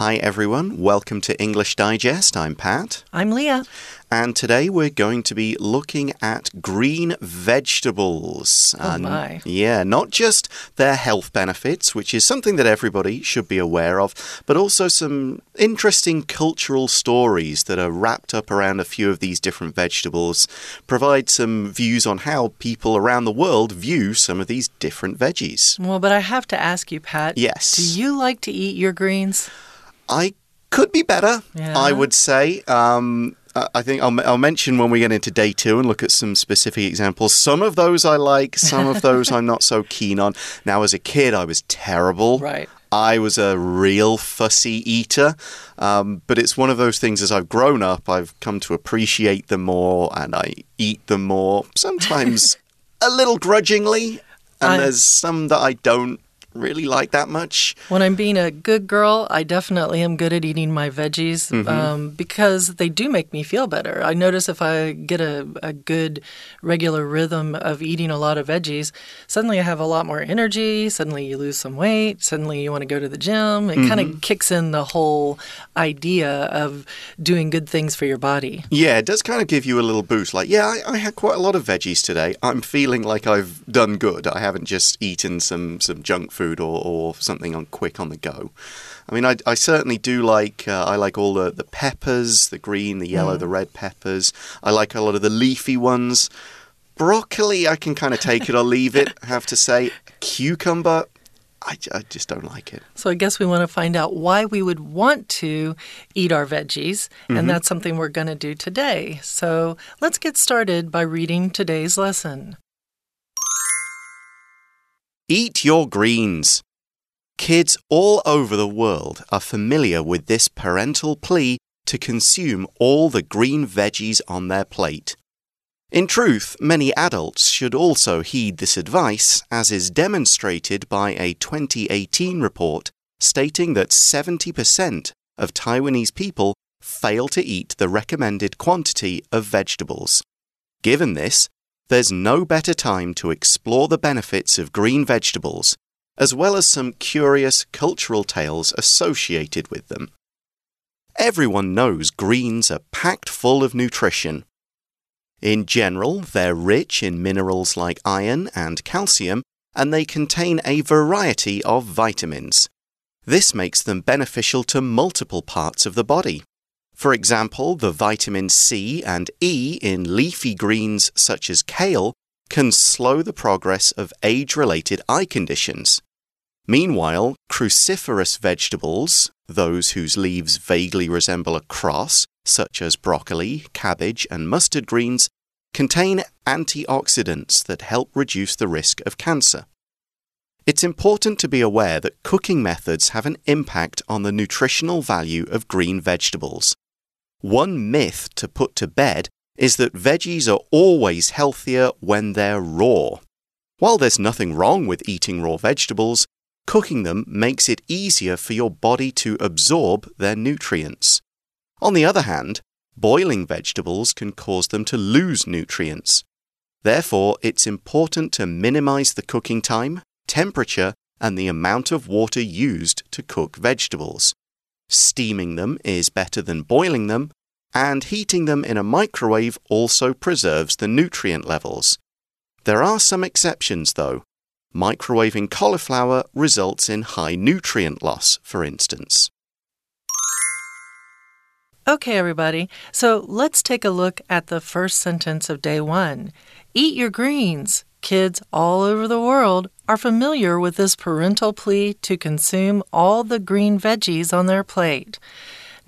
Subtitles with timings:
[0.00, 0.80] Hi, everyone.
[0.80, 2.34] Welcome to English Digest.
[2.34, 3.04] I'm Pat.
[3.12, 3.64] I'm Leah.
[4.10, 8.74] And today we're going to be looking at green vegetables.
[8.80, 9.42] Oh, and my.
[9.44, 14.42] Yeah, not just their health benefits, which is something that everybody should be aware of,
[14.46, 19.38] but also some interesting cultural stories that are wrapped up around a few of these
[19.38, 20.48] different vegetables,
[20.86, 25.78] provide some views on how people around the world view some of these different veggies.
[25.78, 27.36] Well, but I have to ask you, Pat.
[27.36, 27.76] Yes.
[27.76, 29.50] Do you like to eat your greens?
[30.10, 30.34] I
[30.70, 31.76] could be better, Yeah.
[31.78, 32.62] I would say.
[32.68, 33.36] Um,
[33.74, 36.34] I think I'll, I'll mention when we get into day two and look at some
[36.36, 37.34] specific examples.
[37.34, 40.34] Some of those I like, some of those I'm not so keen on.
[40.64, 42.38] Now, as a kid, I was terrible.
[42.38, 42.68] Right.
[42.92, 45.34] I was a real fussy eater,
[45.78, 49.46] um, but it's one of those things as I've grown up, I've come to appreciate
[49.48, 52.56] them more and I eat them more, sometimes
[53.00, 54.20] a little grudgingly,
[54.60, 56.18] and I- there's some that I don't
[56.54, 57.76] really like that much.
[57.88, 61.68] When I'm being a good girl, I definitely am good at eating my veggies Mm-hmm.
[61.68, 64.02] um, because they do make me feel better.
[64.02, 66.22] I notice if I get a, a good
[66.62, 68.92] regular rhythm of eating a lot of veggies,
[69.26, 70.88] suddenly I have a lot more energy.
[70.88, 72.22] Suddenly you lose some weight.
[72.22, 73.70] Suddenly you want to go to the gym.
[73.70, 74.14] It kind Mm-hmm.
[74.16, 75.38] of kicks in the whole
[75.76, 76.84] idea of
[77.22, 78.64] doing good things for your body.
[78.70, 80.34] Yeah, it does kind of give you a little boost.
[80.34, 82.34] Like, yeah, I, I had quite a lot of veggies today.
[82.42, 84.26] I'm feeling like I've done good.
[84.26, 88.16] I haven't just eaten some some junk food or, or something on quick on the
[88.16, 88.50] go.
[89.08, 92.58] I mean, I, I certainly do like uh, I like all the the peppers, the
[92.58, 94.32] green, the yellow, the red peppers.
[94.62, 96.30] I like a lot of the leafy ones.
[96.94, 99.08] Broccoli, I can kind of take it or leave it.
[99.22, 101.06] I have to say, cucumber,
[101.62, 102.82] I, I just don't like it.
[102.94, 105.76] So I guess we want to find out why we would want to
[106.14, 109.20] eat our veggies, and that's something we're going to do today.
[109.22, 112.56] So let's get started by reading today's lesson.
[115.32, 116.60] Eat your greens.
[117.38, 123.22] Kids all over the world are familiar with this parental plea to consume all the
[123.22, 125.14] green veggies on their plate.
[125.92, 132.40] In truth, many adults should also heed this advice, as is demonstrated by a 2018
[132.40, 132.90] report
[133.20, 140.24] stating that 70% of Taiwanese people fail to eat the recommended quantity of vegetables.
[140.82, 141.48] Given this,
[141.90, 145.76] there's no better time to explore the benefits of green vegetables,
[146.16, 150.08] as well as some curious cultural tales associated with them.
[151.18, 154.44] Everyone knows greens are packed full of nutrition.
[155.42, 159.42] In general, they're rich in minerals like iron and calcium,
[159.74, 162.68] and they contain a variety of vitamins.
[163.24, 166.44] This makes them beneficial to multiple parts of the body.
[167.00, 172.12] For example, the vitamin C and E in leafy greens such as kale
[172.50, 176.02] can slow the progress of age related eye conditions.
[176.66, 184.46] Meanwhile, cruciferous vegetables, those whose leaves vaguely resemble a cross, such as broccoli, cabbage, and
[184.46, 185.30] mustard greens,
[185.72, 189.64] contain antioxidants that help reduce the risk of cancer.
[190.66, 195.46] It's important to be aware that cooking methods have an impact on the nutritional value
[195.50, 196.76] of green vegetables.
[197.40, 203.18] One myth to put to bed is that veggies are always healthier when they're raw.
[203.78, 206.26] While there's nothing wrong with eating raw vegetables,
[206.66, 211.22] cooking them makes it easier for your body to absorb their nutrients.
[211.80, 212.60] On the other hand,
[212.96, 216.22] boiling vegetables can cause them to lose nutrients.
[216.82, 223.02] Therefore, it's important to minimize the cooking time, temperature, and the amount of water used
[223.12, 224.34] to cook vegetables.
[224.90, 227.30] Steaming them is better than boiling them,
[227.72, 231.96] and heating them in a microwave also preserves the nutrient levels.
[232.64, 234.24] There are some exceptions, though.
[234.74, 239.30] Microwaving cauliflower results in high nutrient loss, for instance.
[241.86, 242.68] Okay, everybody.
[242.90, 246.32] So let's take a look at the first sentence of day one.
[246.74, 247.84] Eat your greens.
[248.00, 253.40] Kids all over the world are familiar with this parental plea to consume all the
[253.40, 255.18] green veggies on their plate.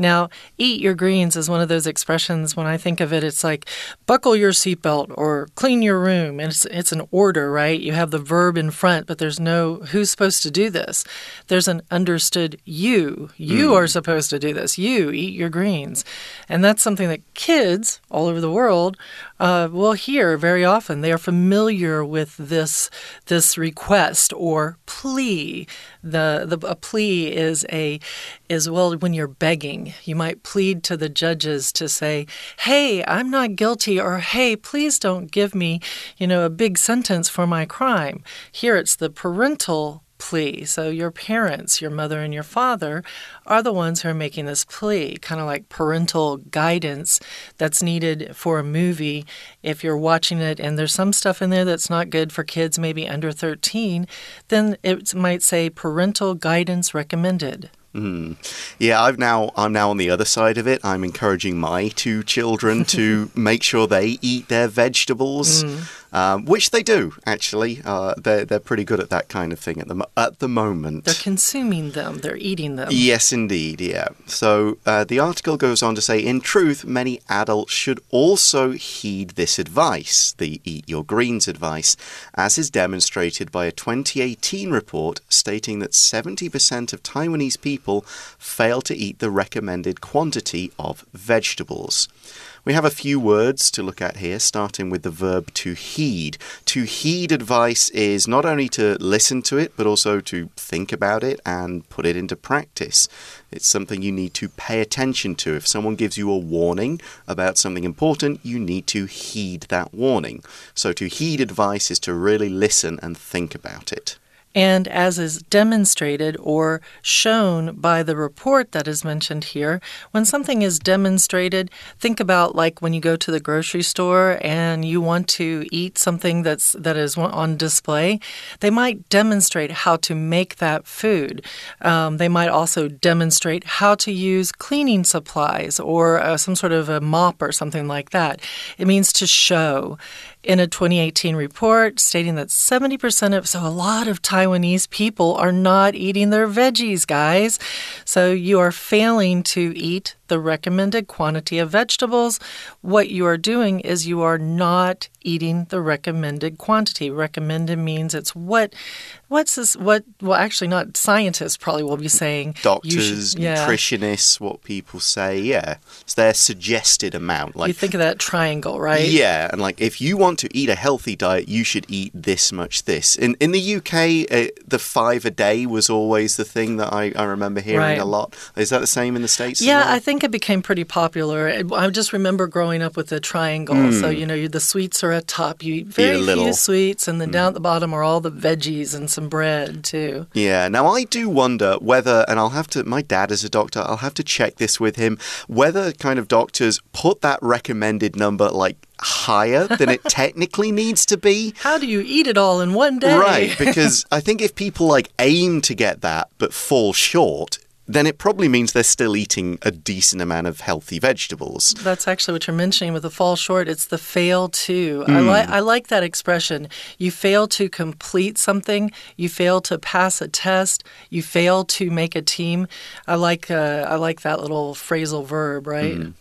[0.02, 3.44] Now, eat your greens is one of those expressions when I think of it, it's
[3.44, 3.68] like
[4.04, 6.40] buckle your seatbelt or clean your room.
[6.40, 7.80] And it's, it's an order, right?
[7.80, 11.04] You have the verb in front, but there's no who's supposed to do this.
[11.46, 13.30] There's an understood you.
[13.36, 14.76] You are supposed to do this.
[14.76, 16.04] You eat your greens.
[16.48, 18.96] And that's something that kids all over the world
[19.38, 21.00] uh, will hear very often.
[21.00, 22.90] They are familiar with this,
[23.26, 25.68] this request or plea.
[26.02, 28.00] The, the a plea is a
[28.48, 29.94] is well when you're begging.
[30.04, 32.26] You might plead to the judges to say,
[32.60, 35.80] "Hey, I'm not guilty," or "Hey, please don't give me,
[36.18, 40.64] you know, a big sentence for my crime." Here it's the parental plea.
[40.64, 43.02] So your parents, your mother and your father,
[43.44, 47.18] are the ones who are making this plea, kind of like parental guidance
[47.58, 49.26] that's needed for a movie.
[49.64, 52.78] If you're watching it and there's some stuff in there that's not good for kids,
[52.78, 54.06] maybe under 13,
[54.46, 57.70] then it might say parental guidance recommended.
[57.92, 58.36] Mm.
[58.78, 60.80] Yeah, I've now I'm now on the other side of it.
[60.82, 65.64] I'm encouraging my two children to make sure they eat their vegetables.
[65.64, 67.80] Mm um, which they do actually.
[67.84, 71.04] Uh, they're they're pretty good at that kind of thing at the at the moment.
[71.04, 72.18] They're consuming them.
[72.18, 72.88] They're eating them.
[72.90, 73.80] Yes, indeed.
[73.80, 74.08] Yeah.
[74.26, 79.30] So uh, the article goes on to say, in truth, many adults should also heed
[79.30, 81.96] this advice, the eat your greens advice,
[82.34, 88.02] as is demonstrated by a 2018 report stating that 70% of Taiwanese people
[88.38, 92.08] fail to eat the recommended quantity of vegetables.
[92.64, 96.38] We have a few words to look at here, starting with the verb to heed.
[96.66, 101.24] To heed advice is not only to listen to it, but also to think about
[101.24, 103.08] it and put it into practice.
[103.50, 105.56] It's something you need to pay attention to.
[105.56, 110.44] If someone gives you a warning about something important, you need to heed that warning.
[110.72, 114.18] So, to heed advice is to really listen and think about it.
[114.54, 120.62] And as is demonstrated or shown by the report that is mentioned here, when something
[120.62, 125.28] is demonstrated, think about like when you go to the grocery store and you want
[125.28, 128.20] to eat something that's that is on display.
[128.60, 131.44] They might demonstrate how to make that food.
[131.80, 136.88] Um, they might also demonstrate how to use cleaning supplies or uh, some sort of
[136.88, 138.40] a mop or something like that.
[138.78, 139.98] It means to show
[140.42, 145.52] in a 2018 report stating that 70% of, so a lot of Taiwanese people are
[145.52, 147.58] not eating their veggies, guys.
[148.04, 152.40] So you are failing to eat the recommended quantity of vegetables.
[152.80, 157.10] What you are doing is you are not eating the recommended quantity.
[157.10, 158.72] Recommended means it's what
[159.28, 163.66] what's this what well actually not scientists probably will be saying doctors, should, yeah.
[163.66, 165.76] nutritionists, what people say, yeah.
[166.00, 167.54] It's their suggested amount.
[167.54, 169.06] Like you think of that triangle, right?
[169.06, 172.52] Yeah, and like if you want to eat a healthy diet, you should eat this
[172.52, 173.16] much this.
[173.16, 177.12] In in the UK, uh, the five a day was always the thing that I,
[177.14, 177.98] I remember hearing right.
[177.98, 178.34] a lot.
[178.56, 179.60] Is that the same in the States?
[179.60, 179.94] Yeah, well?
[179.94, 181.48] I think it became pretty popular.
[181.74, 183.74] I just remember growing up with the triangle.
[183.74, 184.00] Mm.
[184.00, 185.62] So, you know, the sweets are at top.
[185.62, 187.32] You eat very eat few sweets, and then mm.
[187.32, 190.26] down at the bottom are all the veggies and some bread, too.
[190.32, 190.68] Yeah.
[190.68, 193.98] Now, I do wonder whether, and I'll have to, my dad is a doctor, I'll
[193.98, 198.76] have to check this with him, whether kind of doctors put that recommended number like
[199.02, 201.54] higher than it technically needs to be.
[201.58, 203.16] How do you eat it all in one day?
[203.16, 208.06] Right, because I think if people like aim to get that but fall short, then
[208.06, 211.74] it probably means they're still eating a decent amount of healthy vegetables.
[211.82, 213.68] That's actually what you're mentioning with the fall short.
[213.68, 215.04] It's the fail to.
[215.06, 215.08] Mm.
[215.08, 216.68] I, li I like that expression.
[216.98, 222.14] You fail to complete something, you fail to pass a test, you fail to make
[222.14, 222.66] a team.
[223.06, 225.98] I like, uh, I like that little phrasal verb, right?
[225.98, 226.14] Mm.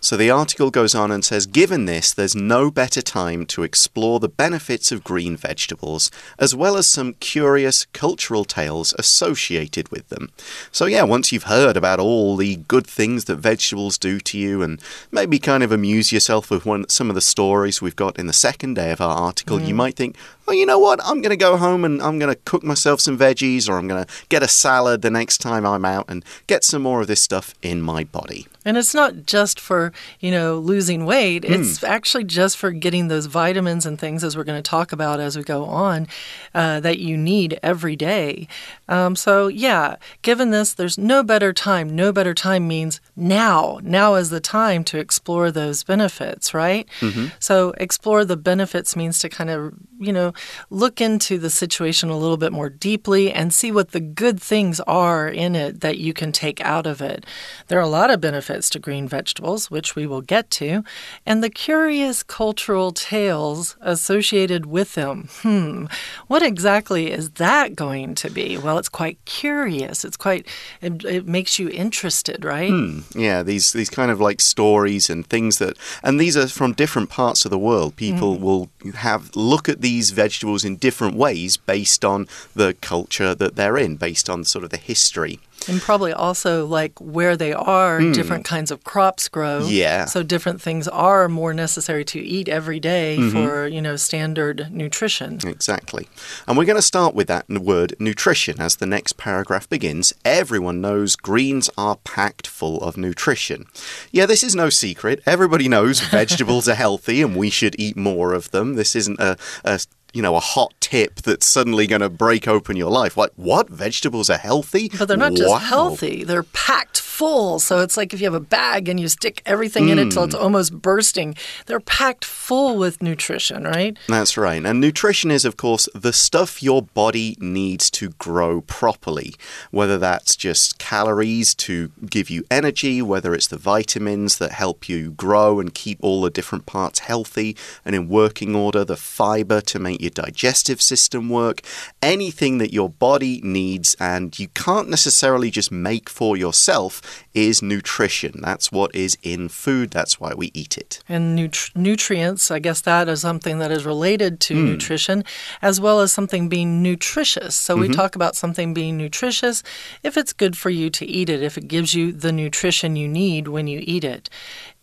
[0.00, 4.20] So the article goes on and says Given this, there's no better time to explore
[4.20, 10.30] the benefits of green vegetables, as well as some curious cultural tales associated with them.
[10.72, 14.62] So, yeah, once you've heard about all the good things that vegetables do to you,
[14.62, 14.80] and
[15.10, 18.32] maybe kind of amuse yourself with one, some of the stories we've got in the
[18.32, 19.66] second day of our article, mm.
[19.66, 21.00] you might think, well, you know what?
[21.04, 23.88] I'm going to go home and I'm going to cook myself some veggies, or I'm
[23.88, 27.06] going to get a salad the next time I'm out and get some more of
[27.06, 28.46] this stuff in my body.
[28.66, 31.44] And it's not just for, you know, losing weight.
[31.44, 31.60] Mm.
[31.60, 35.20] It's actually just for getting those vitamins and things, as we're going to talk about
[35.20, 36.08] as we go on,
[36.52, 38.48] uh, that you need every day.
[38.88, 41.94] Um, so, yeah, given this, there's no better time.
[41.94, 43.78] No better time means now.
[43.84, 46.88] Now is the time to explore those benefits, right?
[47.00, 47.32] Mm -hmm.
[47.38, 50.32] So, explore the benefits means to kind of, you know,
[50.70, 54.80] look into the situation a little bit more deeply and see what the good things
[54.80, 57.24] are in it that you can take out of it.
[57.68, 60.84] There are a lot of benefits to green vegetables, which we will get to,
[61.24, 65.28] and the curious cultural tales associated with them.
[65.40, 65.86] Hmm,
[66.26, 68.58] what exactly is that going to be?
[68.58, 70.04] Well, it's quite curious.
[70.04, 70.46] It's quite,
[70.80, 72.70] it, it makes you interested, right?
[72.70, 76.72] Hmm, yeah, these, these kind of like stories and things that, and these are from
[76.72, 77.96] different parts of the world.
[77.96, 78.40] People mm.
[78.40, 82.26] will have look at these vegetables in different ways based on
[82.56, 85.38] the culture that they're in, based on sort of the history.
[85.68, 89.62] And probably also like where they are, different kinds of crops grow.
[89.62, 89.68] Hmm.
[89.68, 90.04] Yeah.
[90.04, 93.30] So different things are more necessary to eat every day Mm-hmm.
[93.44, 95.38] for, you know, standard nutrition.
[95.44, 96.08] Exactly.
[96.46, 100.12] And we're going to start with that word nutrition as the next paragraph begins.
[100.24, 103.66] Everyone knows greens are packed full of nutrition.
[104.12, 105.20] Yeah, this is no secret.
[105.26, 108.74] Everybody knows vegetables are healthy and we should eat more of them.
[108.74, 109.80] This isn't a, a
[110.16, 113.18] you know, a hot tip that's suddenly going to break open your life.
[113.18, 113.68] Like, what?
[113.68, 114.88] Vegetables are healthy?
[114.88, 117.58] But they're not just healthy, they're packed full.
[117.58, 120.24] So it's like if you have a bag and you stick everything in it till
[120.24, 120.42] it's Hmm.
[120.46, 121.34] almost bursting,
[121.66, 123.96] they're packed full with nutrition, right?
[124.06, 124.62] That's right.
[124.64, 129.34] And nutrition is, of course, the stuff your body needs to grow properly.
[129.70, 135.10] Whether that's just calories to give you energy, whether it's the vitamins that help you
[135.12, 139.78] grow and keep all the different parts healthy and in working order, the fiber to
[139.78, 141.62] make your digestive system work,
[142.02, 147.00] anything that your body needs and you can't necessarily just make for yourself
[147.34, 148.40] is nutrition.
[148.42, 149.90] That's what is in food.
[149.90, 151.02] That's why we eat it.
[151.08, 154.64] And nutri- nutrients, I guess that is something that is related to hmm.
[154.66, 155.24] nutrition,
[155.62, 157.54] as well as something being nutritious.
[157.54, 157.92] So we mm-hmm.
[157.94, 159.62] talk about something being nutritious
[160.02, 163.08] if it's good for you to eat it, if it gives you the nutrition you
[163.08, 164.28] need when you eat it.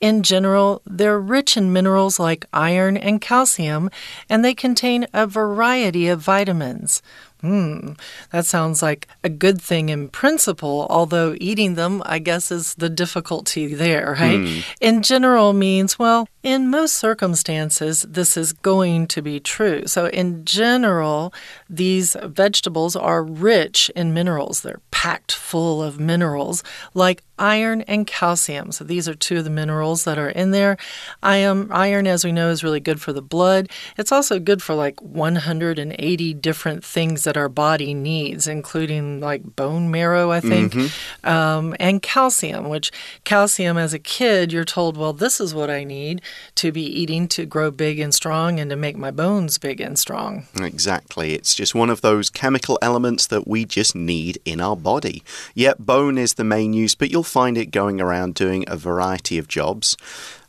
[0.03, 3.89] In general, they're rich in minerals like iron and calcium,
[4.29, 7.01] and they contain a variety of vitamins.
[7.43, 7.99] Hmm,
[8.31, 12.87] that sounds like a good thing in principle, although eating them, I guess, is the
[12.89, 14.63] difficulty there, right?
[14.79, 19.87] In general means, well, in most circumstances, this is going to be true.
[19.87, 21.33] So, in general,
[21.69, 24.59] these vegetables are rich in minerals.
[24.61, 26.61] They're packed full of minerals
[26.93, 28.73] like iron and calcium.
[28.73, 30.75] So, these are two of the minerals that are in there.
[31.23, 33.69] Iron, as we know, is really good for the blood.
[33.97, 39.89] It's also good for like 180 different things that our body needs, including like bone
[39.89, 40.75] marrow, I think,
[41.23, 42.91] um, and calcium, which
[43.23, 46.21] calcium as a kid, you're told, well, this is what I need
[46.55, 49.97] to be eating to grow big and strong and to make my bones big and
[49.97, 50.47] strong.
[50.61, 51.33] Exactly.
[51.33, 55.23] It's just one of those chemical elements that we just need in our body.
[55.53, 59.37] Yet, bone is the main use, but you'll find it going around doing a variety
[59.37, 59.97] of jobs.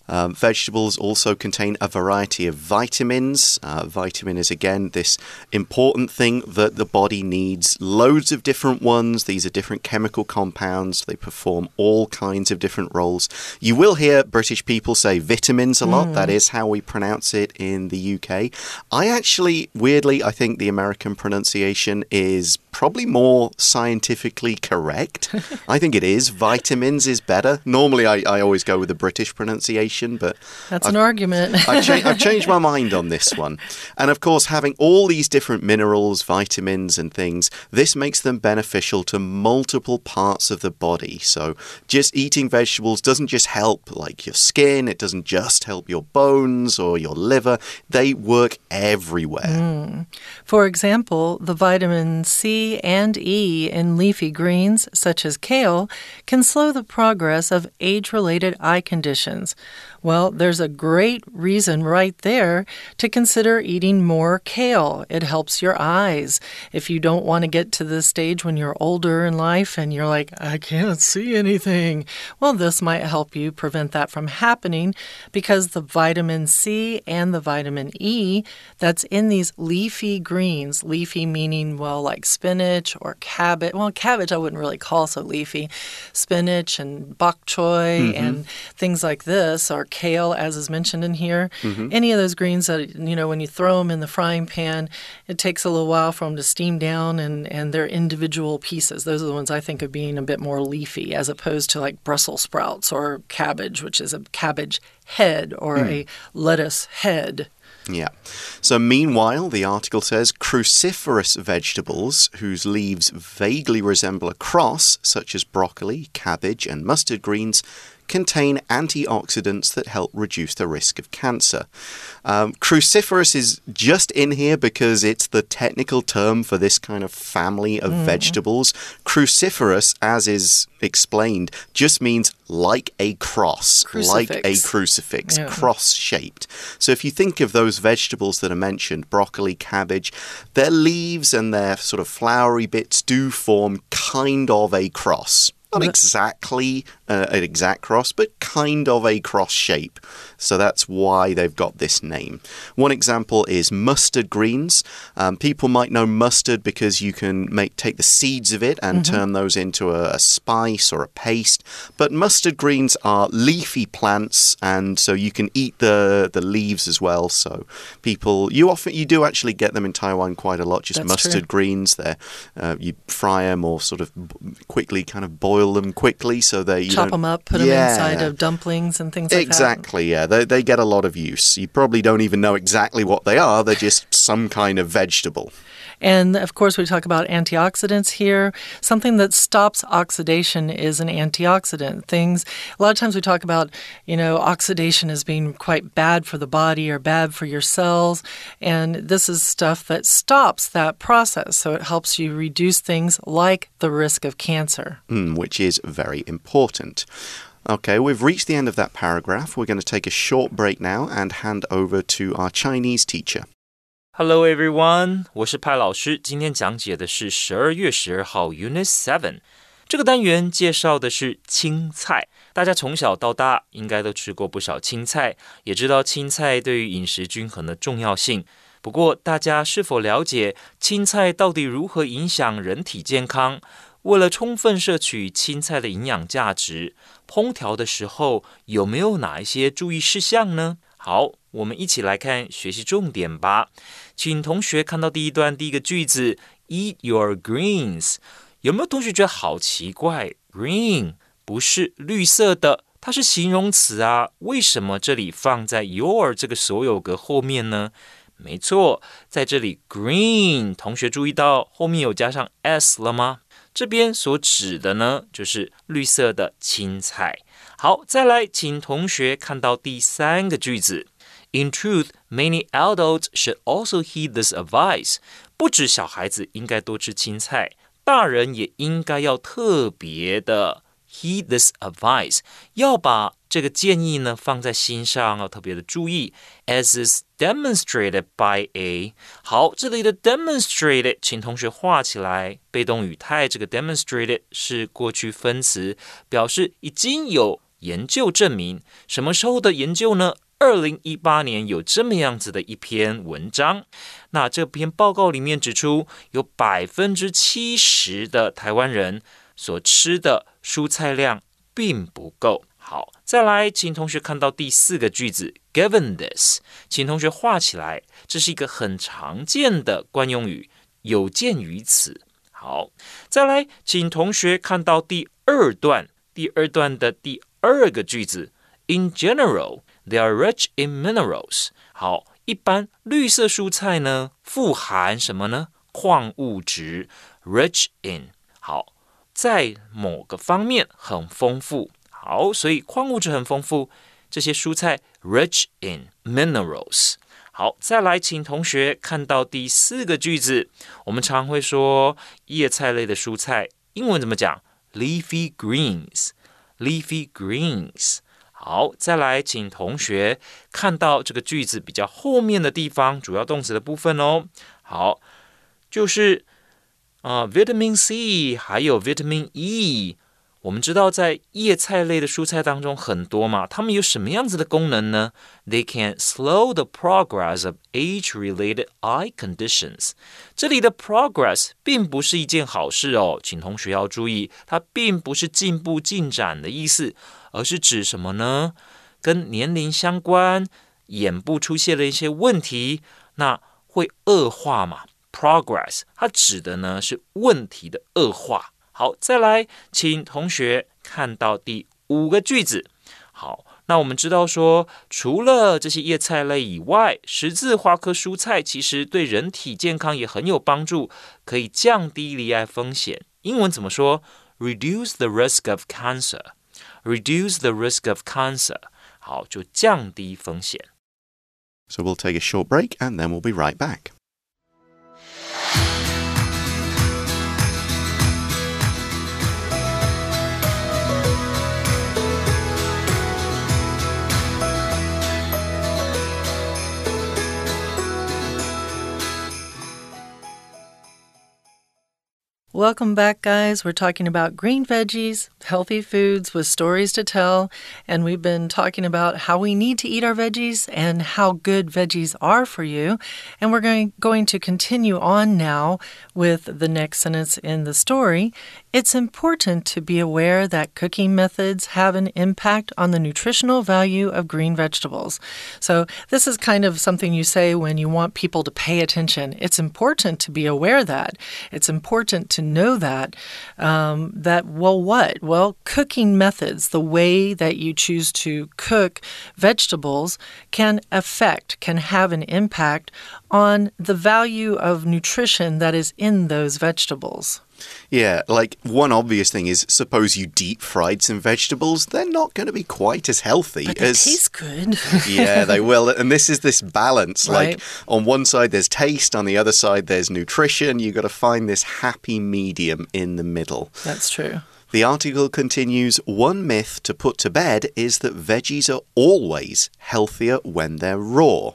[0.08, 3.58] Um, vegetables also contain a variety of vitamins.
[3.62, 5.16] Uh, vitamin is again this
[5.52, 7.76] important thing that the body needs.
[7.80, 9.24] Loads of different ones.
[9.24, 11.04] These are different chemical compounds.
[11.04, 13.28] They perform all kinds of different roles.
[13.60, 16.12] You will hear British people say vitamins a lot.
[16.12, 18.52] That is how we pronounce it in the UK.
[18.92, 25.34] I actually, weirdly, I think the American pronunciation is probably more scientifically correct.
[25.68, 26.28] I think it is.
[26.28, 27.60] Vitamins is better.
[27.64, 30.36] Normally, I, I always go with the British pronunciation, but
[30.70, 31.54] That's an argument.
[31.68, 33.58] I've, cha- I've changed my mind on this one.
[33.96, 39.04] And of course, having all these different minerals, vitamins, and things, this makes them beneficial
[39.04, 41.18] to multiple parts of the body.
[41.18, 46.02] So, just eating vegetables doesn't just help like your skin, it doesn't just help your
[46.02, 47.58] bones or your liver,
[47.88, 49.46] they work everywhere.
[49.46, 50.02] Hmm.
[50.44, 55.88] For example, the vitamin C and E in leafy greens, such as kale,
[56.26, 59.54] can slow the progress of age related eye conditions.
[60.02, 62.66] Well, there's a great reason right there
[62.98, 65.04] to consider eating more kale.
[65.08, 66.40] It helps your eyes.
[66.72, 69.92] If you don't want to get to the stage when you're older in life and
[69.92, 72.04] you're like, I can't see anything,
[72.40, 74.94] well, this might help you prevent that from happening
[75.32, 78.42] because the vitamin C and the vitamin E
[78.78, 83.74] that's in these leafy greens, leafy meaning, well, like spinach or cabbage.
[83.74, 85.70] Well, cabbage I wouldn't really call so leafy.
[86.12, 88.24] Spinach and bok choy mm-hmm.
[88.24, 91.50] and things like this, or kale, as is mentioned in here.
[91.62, 91.88] Mm-hmm.
[91.92, 94.88] Any of those greens that, you know, when you throw them in the frying pan,
[95.26, 99.04] it takes a little while for them to steam down and, and they're individual pieces.
[99.04, 101.80] Those are the ones I think of being a bit more leafy as opposed to
[101.80, 105.84] like Brussels sprouts or cabbage, which is a cabbage head or hmm.
[105.84, 107.48] a lettuce head.
[107.88, 108.08] Yeah.
[108.60, 115.44] So, meanwhile, the article says cruciferous vegetables whose leaves vaguely resemble a cross, such as
[115.44, 117.62] broccoli, cabbage, and mustard greens,
[118.08, 121.66] contain antioxidants that help reduce the risk of cancer.
[122.24, 127.12] Um, cruciferous is just in here because it's the technical term for this kind of
[127.12, 128.72] family of vegetables.
[129.04, 134.68] Cruciferous, as is explained, just means like a cross, like a Crucifix.
[134.68, 135.46] crucifix, Yeah.
[135.48, 136.46] cross shaped.
[136.78, 140.12] So if you think of those vegetables that are mentioned, broccoli, cabbage,
[140.54, 145.50] their leaves and their sort of flowery bits do form kind of a cross.
[145.72, 150.00] Not exactly uh, an exact cross, but kind of a cross shape.
[150.36, 152.40] So that's why they've got this name.
[152.74, 154.82] One example is mustard greens.
[155.16, 158.98] Um, people might know mustard because you can make take the seeds of it and
[158.98, 159.14] mm -hmm.
[159.14, 161.62] turn those into a, a spice or a paste.
[161.96, 167.00] But mustard greens are leafy plants, and so you can eat the the leaves as
[167.00, 167.28] well.
[167.28, 167.66] So
[168.02, 170.82] people, you often you do actually get them in Taiwan quite a lot.
[170.84, 171.60] Just That's mustard true.
[171.60, 171.94] greens.
[171.94, 172.16] There,
[172.62, 174.10] uh, you fry them or sort of
[174.66, 177.66] quickly kind of boil them quickly so they chop them up, put yeah.
[177.66, 179.78] them inside of dumplings and things like exactly, that.
[179.78, 180.10] Exactly.
[180.10, 181.56] Yeah, they they get a lot of use.
[181.56, 183.64] You probably don't even know exactly what they are.
[183.64, 185.52] They're just some kind of vegetable.
[186.00, 188.52] And of course, we talk about antioxidants here.
[188.80, 192.04] Something that stops oxidation is an antioxidant.
[192.06, 192.44] Things,
[192.78, 193.70] a lot of times we talk about,
[194.06, 198.22] you know, oxidation as being quite bad for the body or bad for your cells.
[198.60, 201.56] And this is stuff that stops that process.
[201.56, 206.24] So it helps you reduce things like the risk of cancer, mm, which is very
[206.26, 207.06] important.
[207.68, 209.56] Okay, we've reached the end of that paragraph.
[209.56, 213.44] We're going to take a short break now and hand over to our Chinese teacher.
[214.16, 216.16] Hello everyone，我是派老师。
[216.16, 219.40] 今天讲解的是十二月十二号 Unit Seven
[219.88, 222.28] 这个单元，介绍的是青菜。
[222.52, 228.44] 大家从小到大应该都吃过不少青菜，也知道青菜对于饮食均衡的重要性。
[228.80, 233.60] 不过，大家是否了解青菜到底如何影响人体健康？
[234.02, 236.94] 为了充分摄取青菜的营养价值，
[237.26, 240.78] 烹调的时候有没有哪一些注意事项呢？
[240.96, 243.68] 好，我们一起来看学习重点吧。
[244.16, 248.16] 请同学看到第一段第一个句子，Eat your greens。
[248.60, 257.90] 有没有同学觉得好奇怪？Green 不是绿色的，它是形容词啊，为什么这里放在 your 这个所有格后面呢？
[258.36, 263.40] 没错，在这里 green，同学注意到后面有加上 s 了吗？
[263.72, 267.38] 这边所指的呢，就是绿色的青菜。
[267.76, 271.06] 好，再来，请同学看到第三个句子。
[271.53, 275.17] In truth, many adults should also heed this advice.
[275.57, 277.71] 不止小孩子应该多吃青菜，
[278.03, 282.39] 大人也应该要特别的 heed this advice，
[282.75, 286.33] 要把这个建议呢放在心上，要特别的注意。
[286.67, 292.59] As is demonstrated by a，好，这里的 demonstrated，请同学画起来。
[292.69, 295.97] 被动语态这个 demonstrated 是过去分词，
[296.29, 297.61] 表示已经有。
[297.79, 300.35] 研究证明，什么时候的研究呢？
[300.58, 303.84] 二零一八年有这么样子的一篇文章。
[304.30, 309.22] 那这篇报告里面指出，有百分之七十的台湾人
[309.56, 311.42] 所吃的蔬菜量
[311.72, 312.64] 并不够。
[312.76, 318.02] 好，再来，请同学看到第四个句子，Given this，请同学画起来。
[318.26, 320.68] 这是一个很常见的惯用语，
[321.02, 322.20] 有鉴于此。
[322.50, 322.90] 好，
[323.28, 327.42] 再来，请同学看到第二段，第二段的第。
[327.66, 328.52] 二个句子
[328.88, 331.68] ，In general, they are rich in minerals。
[331.92, 335.68] 好，一般绿色蔬菜呢，富含什么呢？
[335.92, 337.08] 矿物质
[337.44, 338.30] ，rich in。
[338.58, 338.92] 好，
[339.32, 341.90] 在某个方面很丰富。
[342.10, 343.90] 好，所以矿物质很丰富，
[344.30, 347.14] 这些蔬菜 rich in minerals。
[347.52, 350.68] 好，再来，请同学看到第四个句子。
[351.04, 354.62] 我们常会说叶菜类的蔬菜，英文怎么讲
[354.94, 356.30] ？Leafy greens。
[356.78, 358.18] leafy greens。
[358.66, 360.40] 好，再来，请同学
[360.72, 364.46] 看到这个句子比较后面的地方，主要动词的部分哦。
[364.80, 365.20] 好，
[365.90, 366.46] 就是
[367.20, 370.16] 啊，vitamin C 还有 vitamin E。
[370.62, 375.32] 我们知道，在叶菜类的蔬菜当中很多嘛，它们有什么样子的功能呢
[375.66, 380.12] ？They can slow the progress of age-related eye conditions。
[380.56, 387.14] 这里的 progress 并不是一件好事哦，请同学要注意，它并不是进步、进展的意思，
[387.54, 388.74] 而是指什么呢？
[389.22, 390.66] 跟年龄相关，
[391.06, 393.00] 眼部出现了一些问题，
[393.36, 398.72] 那会恶化嘛？Progress 它指的呢是问题的恶化。
[398.92, 402.84] 好，再来，请同学看到第五个句子。
[403.32, 411.10] 好，那我们知道说，除了这些叶菜类以外，十字花科蔬菜其实对人体健康也很有帮助，
[411.44, 413.22] 可以降低罹癌风险。
[413.42, 414.22] 英文怎么说
[414.58, 416.40] ？Reduce the risk of cancer.
[417.03, 418.79] Reduce the risk of cancer.
[419.19, 420.89] 好，就降低风险。
[421.87, 424.11] So we'll take a short break and then we'll be right back.
[442.74, 443.84] Welcome back, guys.
[443.84, 447.70] We're talking about green veggies, healthy foods with stories to tell,
[448.08, 451.86] and we've been talking about how we need to eat our veggies and how good
[451.86, 453.16] veggies are for you.
[453.60, 456.00] And we're going, going to continue on now
[456.34, 458.52] with the next sentence in the story.
[458.94, 464.28] It's important to be aware that cooking methods have an impact on the nutritional value
[464.28, 465.40] of green vegetables.
[465.80, 469.56] So, this is kind of something you say when you want people to pay attention.
[469.58, 471.36] It's important to be aware that.
[471.72, 473.34] It's important to know that.
[473.78, 475.42] Um, that, well, what?
[475.42, 479.20] Well, cooking methods, the way that you choose to cook
[479.56, 480.38] vegetables,
[480.70, 483.10] can affect, can have an impact
[483.50, 487.60] on the value of nutrition that is in those vegetables.
[488.10, 492.66] Yeah, like one obvious thing is suppose you deep fried some vegetables, they're not going
[492.66, 494.98] to be quite as healthy but they as taste good.
[495.28, 496.08] yeah, they will.
[496.08, 497.48] And this is this balance.
[497.48, 497.70] Right.
[497.70, 500.98] Like on one side there's taste, on the other side there's nutrition.
[500.98, 503.90] You've got to find this happy medium in the middle.
[504.04, 504.60] That's true.
[504.94, 510.58] The article continues One myth to put to bed is that veggies are always healthier
[510.62, 511.72] when they're raw.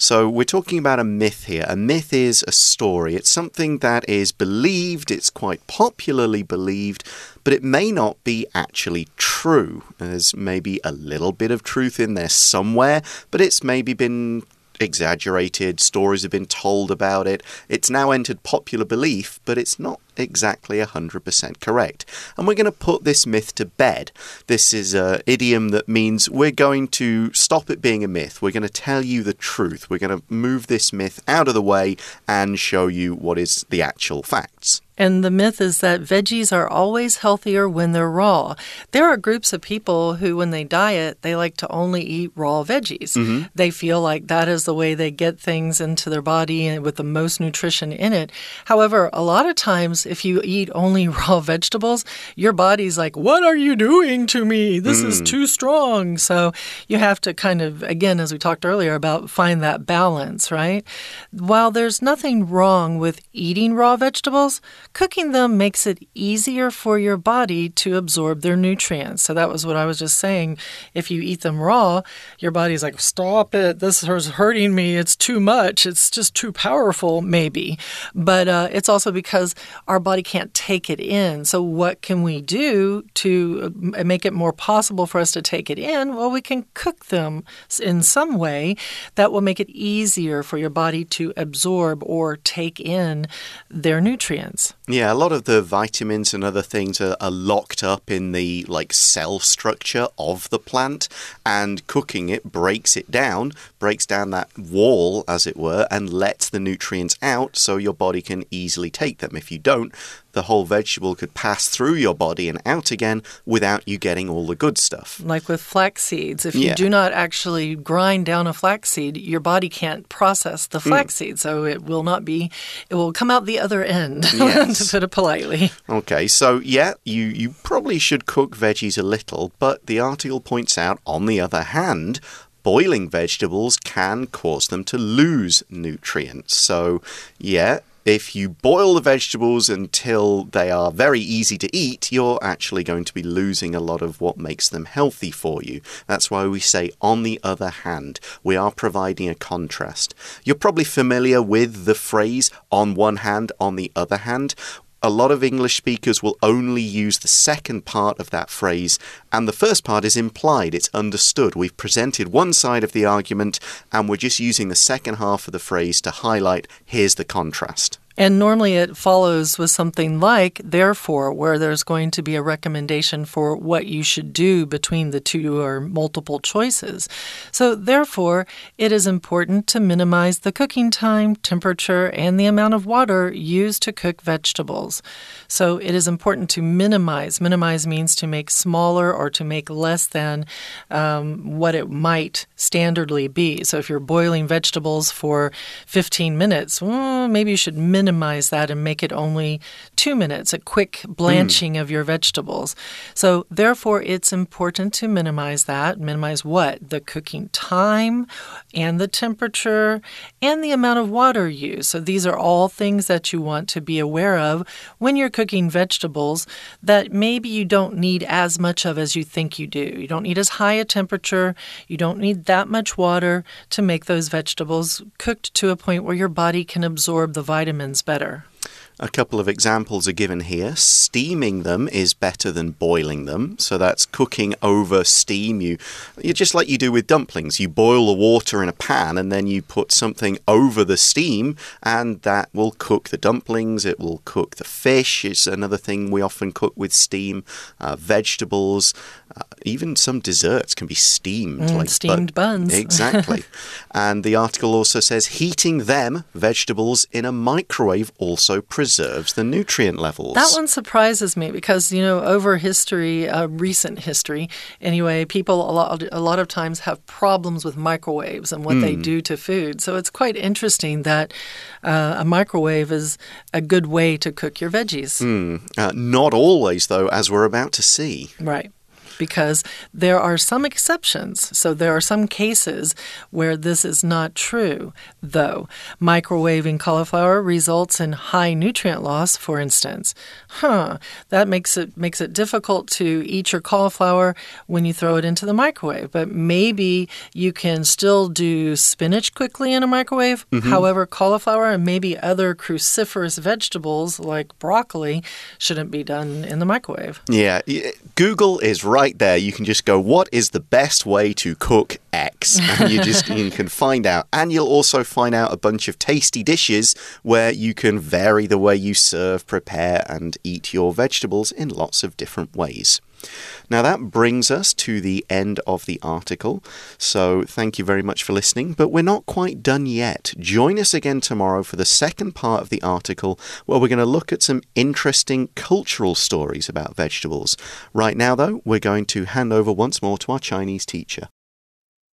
[0.00, 1.64] So, we're talking about a myth here.
[1.66, 7.02] A myth is a story, it's something that is believed, it's quite popularly believed,
[7.42, 9.82] but it may not be actually true.
[9.98, 14.44] There's maybe a little bit of truth in there somewhere, but it's maybe been
[14.78, 17.42] exaggerated, stories have been told about it.
[17.68, 22.04] It's now entered popular belief, but it's not exactly 100% correct.
[22.36, 24.12] And we're going to put this myth to bed.
[24.46, 28.42] This is an idiom that means we're going to stop it being a myth.
[28.42, 29.88] We're going to tell you the truth.
[29.88, 33.64] We're going to move this myth out of the way and show you what is
[33.70, 34.82] the actual facts.
[34.98, 38.56] And the myth is that veggies are always healthier when they're raw.
[38.90, 42.64] There are groups of people who, when they diet, they like to only eat raw
[42.64, 43.16] veggies.
[43.16, 43.48] Mm -hmm.
[43.54, 46.96] They feel like that is the way they get things into their body and with
[46.96, 48.32] the most nutrition in it.
[48.64, 52.04] However, a lot of times, if you eat only raw vegetables,
[52.36, 54.78] your body's like, What are you doing to me?
[54.78, 55.06] This mm.
[55.06, 56.18] is too strong.
[56.18, 56.52] So
[56.88, 60.86] you have to kind of, again, as we talked earlier about, find that balance, right?
[61.30, 64.60] While there's nothing wrong with eating raw vegetables,
[64.92, 69.22] Cooking them makes it easier for your body to absorb their nutrients.
[69.22, 70.58] So that was what I was just saying.
[70.94, 72.02] If you eat them raw,
[72.38, 73.78] your body's like, stop it.
[73.78, 74.96] This is hurting me.
[74.96, 75.86] It's too much.
[75.86, 77.78] It's just too powerful, maybe.
[78.14, 79.54] But uh, it's also because
[79.86, 81.44] our body can't take it in.
[81.44, 85.70] So, what can we do to uh, make it more possible for us to take
[85.70, 86.14] it in?
[86.14, 87.44] Well, we can cook them
[87.82, 88.76] in some way
[89.14, 93.26] that will make it easier for your body to absorb or take in
[93.70, 94.74] their nutrients.
[94.90, 98.64] Yeah, a lot of the vitamins and other things are, are, locked up in the
[98.68, 101.10] like cell structure of the plant,
[101.44, 106.48] and cooking it breaks it down, breaks down that wall, as it were, and lets
[106.48, 109.36] the nutrients out so your body can easily take them.
[109.36, 109.94] If you don't,
[110.32, 114.46] the whole vegetable could pass through your body and out again without you getting all
[114.46, 115.20] the good stuff.
[115.24, 116.74] Like with flax seeds, if you yeah.
[116.74, 121.16] do not actually grind down a flax seed, your body can't process the flax mm.
[121.16, 122.50] seed, so it will not be,
[122.90, 124.78] it will come out the other end, yes.
[124.78, 125.72] to put it politely.
[125.88, 130.76] Okay, so yeah, you, you probably should cook veggies a little, but the article points
[130.76, 132.20] out, on the other hand,
[132.62, 136.56] boiling vegetables can cause them to lose nutrients.
[136.56, 137.00] So,
[137.38, 142.82] yeah, if you boil the vegetables until they are very easy to eat, you're actually
[142.82, 145.82] going to be losing a lot of what makes them healthy for you.
[146.06, 150.14] That's why we say, on the other hand, we are providing a contrast.
[150.42, 154.54] You're probably familiar with the phrase, on one hand, on the other hand
[155.02, 158.98] a lot of English speakers will only use the second part of that phrase,
[159.32, 161.54] and the first part is implied, it's understood.
[161.54, 163.60] We've presented one side of the argument,
[163.92, 167.98] and we're just using the second half of the phrase to highlight here's the contrast.
[168.18, 173.24] And normally it follows with something like, therefore, where there's going to be a recommendation
[173.24, 177.08] for what you should do between the two or multiple choices.
[177.52, 178.44] So, therefore,
[178.76, 183.84] it is important to minimize the cooking time, temperature, and the amount of water used
[183.84, 185.00] to cook vegetables.
[185.46, 187.40] So, it is important to minimize.
[187.40, 190.44] Minimize means to make smaller or to make less than
[190.90, 193.62] um, what it might standardly be.
[193.62, 195.52] So, if you're boiling vegetables for
[195.86, 199.60] 15 minutes, well, maybe you should minimize minimize that and make it only
[199.94, 201.80] two minutes, a quick blanching mm.
[201.80, 202.74] of your vegetables.
[203.12, 206.00] So, therefore, it's important to minimize that.
[206.00, 206.88] Minimize what?
[206.88, 208.26] The cooking time
[208.72, 210.00] and the temperature
[210.40, 211.90] and the amount of water used.
[211.90, 214.66] So, these are all things that you want to be aware of
[214.96, 216.46] when you're cooking vegetables
[216.82, 219.80] that maybe you don't need as much of as you think you do.
[219.80, 221.54] You don't need as high a temperature,
[221.88, 226.16] you don't need that much water to make those vegetables cooked to a point where
[226.16, 228.44] your body can absorb the vitamins better.
[229.00, 230.74] A couple of examples are given here.
[230.74, 233.56] Steaming them is better than boiling them.
[233.58, 235.60] So that's cooking over steam.
[235.60, 235.78] You,
[236.20, 237.60] you just like you do with dumplings.
[237.60, 241.54] You boil the water in a pan and then you put something over the steam,
[241.80, 243.84] and that will cook the dumplings.
[243.84, 245.24] It will cook the fish.
[245.24, 247.44] It's another thing we often cook with steam.
[247.78, 248.94] Uh, vegetables,
[249.62, 252.74] even some desserts can be steamed, mm, like steamed buns.
[252.88, 253.44] Exactly.
[253.90, 259.98] and the article also says heating them, vegetables, in a microwave also preserves the nutrient
[259.98, 260.34] levels.
[260.34, 264.48] That one surprises me because, you know, over history, uh, recent history,
[264.80, 268.82] anyway, people a lot, a lot of times have problems with microwaves and what mm.
[268.82, 269.02] they hmm.
[269.02, 269.80] do to food.
[269.80, 271.32] So it's quite interesting that
[271.82, 273.18] uh, a microwave is
[273.52, 275.20] a good way to cook your veggies.
[275.20, 275.60] Mm.
[275.76, 278.30] Uh, not always, though, as we're about to see.
[278.40, 278.72] Right
[279.18, 281.56] because there are some exceptions.
[281.56, 282.94] So there are some cases
[283.30, 285.68] where this is not true, though.
[286.00, 290.14] Microwaving cauliflower results in high nutrient loss, for instance.
[290.48, 294.34] Huh, that makes it makes it difficult to eat your cauliflower
[294.66, 296.10] when you throw it into the microwave.
[296.10, 300.46] But maybe you can still do spinach quickly in a microwave.
[300.50, 300.70] Mm -hmm.
[300.70, 305.22] However, cauliflower and maybe other cruciferous vegetables like broccoli
[305.58, 307.20] shouldn't be done in the microwave.
[307.28, 307.60] Yeah,
[308.14, 311.54] Google is right right there, you can just go, what is the best way to
[311.54, 312.60] cook X?
[312.60, 314.26] And you just you can find out.
[314.32, 318.58] And you'll also find out a bunch of tasty dishes where you can vary the
[318.58, 323.00] way you serve, prepare, and eat your vegetables in lots of different ways.
[323.69, 326.61] Now, that brings us to the end of the article.
[326.97, 328.73] So, thank you very much for listening.
[328.73, 330.33] But we're not quite done yet.
[330.37, 334.05] Join us again tomorrow for the second part of the article, where we're going to
[334.05, 337.55] look at some interesting cultural stories about vegetables.
[337.93, 341.29] Right now, though, we're going to hand over once more to our Chinese teacher.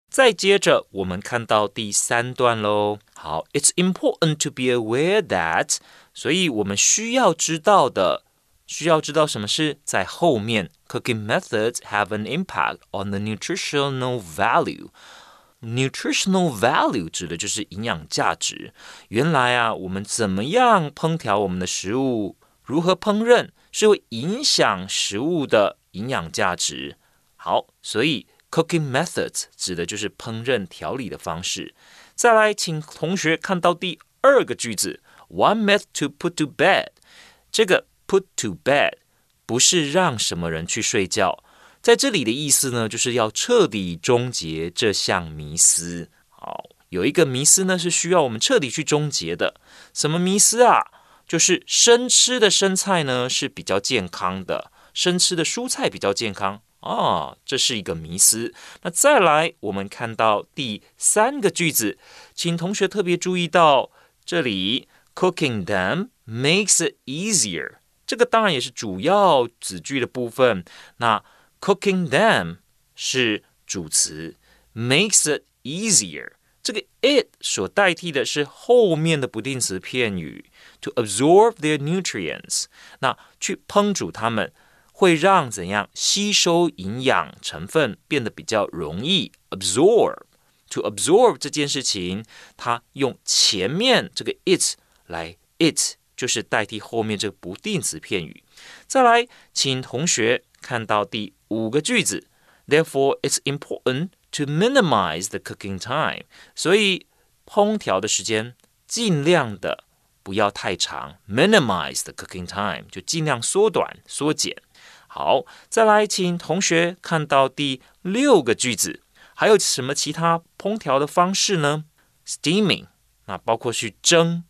[0.08, 2.98] 再接着，我们看到第三段喽。
[3.14, 5.76] 好，It's important to be aware that，
[6.14, 8.22] 所以我们需要知道的
[8.70, 10.70] 需要知道什么是在后面。
[10.88, 14.88] Cooking methods have an impact on the nutritional value.
[15.60, 18.72] Nutritional value 指的就是营养价值。
[19.08, 26.98] 原来啊，我们怎么样烹调我们的食物，如何烹饪，是会影响食物的营养价值。
[27.34, 31.74] 好，所以 cooking methods 指的就是烹饪调理的方式。
[32.14, 36.88] 再来，请同学看到第二个句子：One myth to put to bed。
[37.50, 38.91] 这个 put to bed
[39.45, 41.41] 不是让什么人去睡觉，
[41.81, 46.09] 在这里的意思呢，就是要彻底终结这项迷思。
[46.27, 49.61] 好，有一个迷思呢是需要我们彻底去终结的。
[49.93, 50.87] 什么迷思啊？
[51.25, 58.53] 就是生吃的生菜呢是比较健康的，生吃的蔬菜比较健康啊，这是一个迷思。
[58.81, 61.97] 那再来，我们看到第三个句子，
[62.35, 63.91] 请同学特别注意到
[64.25, 67.80] 这里，cooking them makes it easier。
[68.11, 70.65] 这个当然也是主要子句的部分。
[70.97, 71.23] 那
[71.61, 72.57] cooking them
[72.93, 74.35] 是主词
[74.75, 76.33] ，makes it easier。
[76.61, 80.43] 这个 it 所代替的是后面的不定词片语
[80.81, 82.65] ，to absorb their nutrients。
[82.99, 84.51] 那去烹煮它们，
[84.91, 89.31] 会让怎样吸收营养成分变得比较容易。
[89.51, 90.17] absorb
[90.69, 92.25] to absorb 这件事情，
[92.57, 94.75] 它用前面这个 it
[95.07, 95.95] 来 it。
[96.21, 98.43] 就是代替后面这个不定词片语。
[98.85, 102.27] 再来，请同学看到第五个句子
[102.67, 106.25] ，Therefore, it's important to minimize the cooking time。
[106.53, 107.07] 所以，
[107.47, 108.55] 烹调的时间
[108.85, 109.85] 尽量的
[110.21, 114.55] 不要太长，minimize the cooking time 就尽量缩短、缩减。
[115.07, 119.01] 好，再来，请同学看到第六个句子，
[119.33, 121.85] 还有什么其他烹调的方式呢
[122.27, 122.85] ？Steaming，
[123.25, 124.43] 那包括去蒸。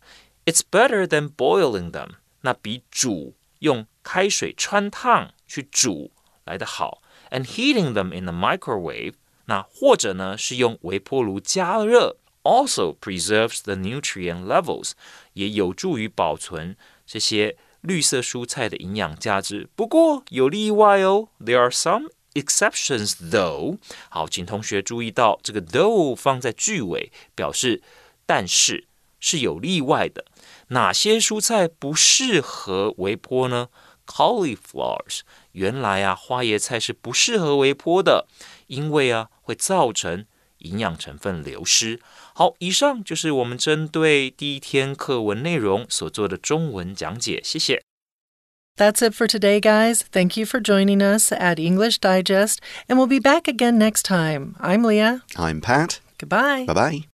[0.45, 2.11] It's better than boiling them。
[2.41, 6.11] 那比煮用开水穿烫去煮
[6.45, 7.01] 来的好。
[7.29, 14.91] And heating them in the microwave，那或者呢是用微波炉加热，also preserves the nutrient levels，
[15.33, 19.67] 也有助于保存这些绿色蔬菜的营养价值。
[19.75, 23.79] 不过有例外哦，There are some exceptions though。
[24.07, 27.81] 好，请同学注意到这个 though 放在句尾，表示
[28.25, 28.85] 但是。
[29.19, 30.23] 是有例外的。
[30.72, 33.68] 哪些蔬菜不适合微波呢
[34.06, 35.20] ？Cauliflowers，
[35.52, 38.26] 原来啊，花椰菜是不适合微波的，
[38.66, 40.26] 因为啊，会造成
[40.58, 42.00] 营养成分流失。
[42.34, 47.40] 好，以上就是我们针对第一天课文内容所做的中文讲解。
[47.44, 47.82] 谢谢。
[48.78, 50.00] That's it for today, guys.
[50.10, 52.56] Thank you for joining us at English Digest,
[52.88, 54.54] and we'll be back again next time.
[54.58, 55.20] I'm Leah.
[55.36, 56.00] I'm Pat.
[56.18, 56.64] Goodbye.
[56.64, 57.11] Bye bye.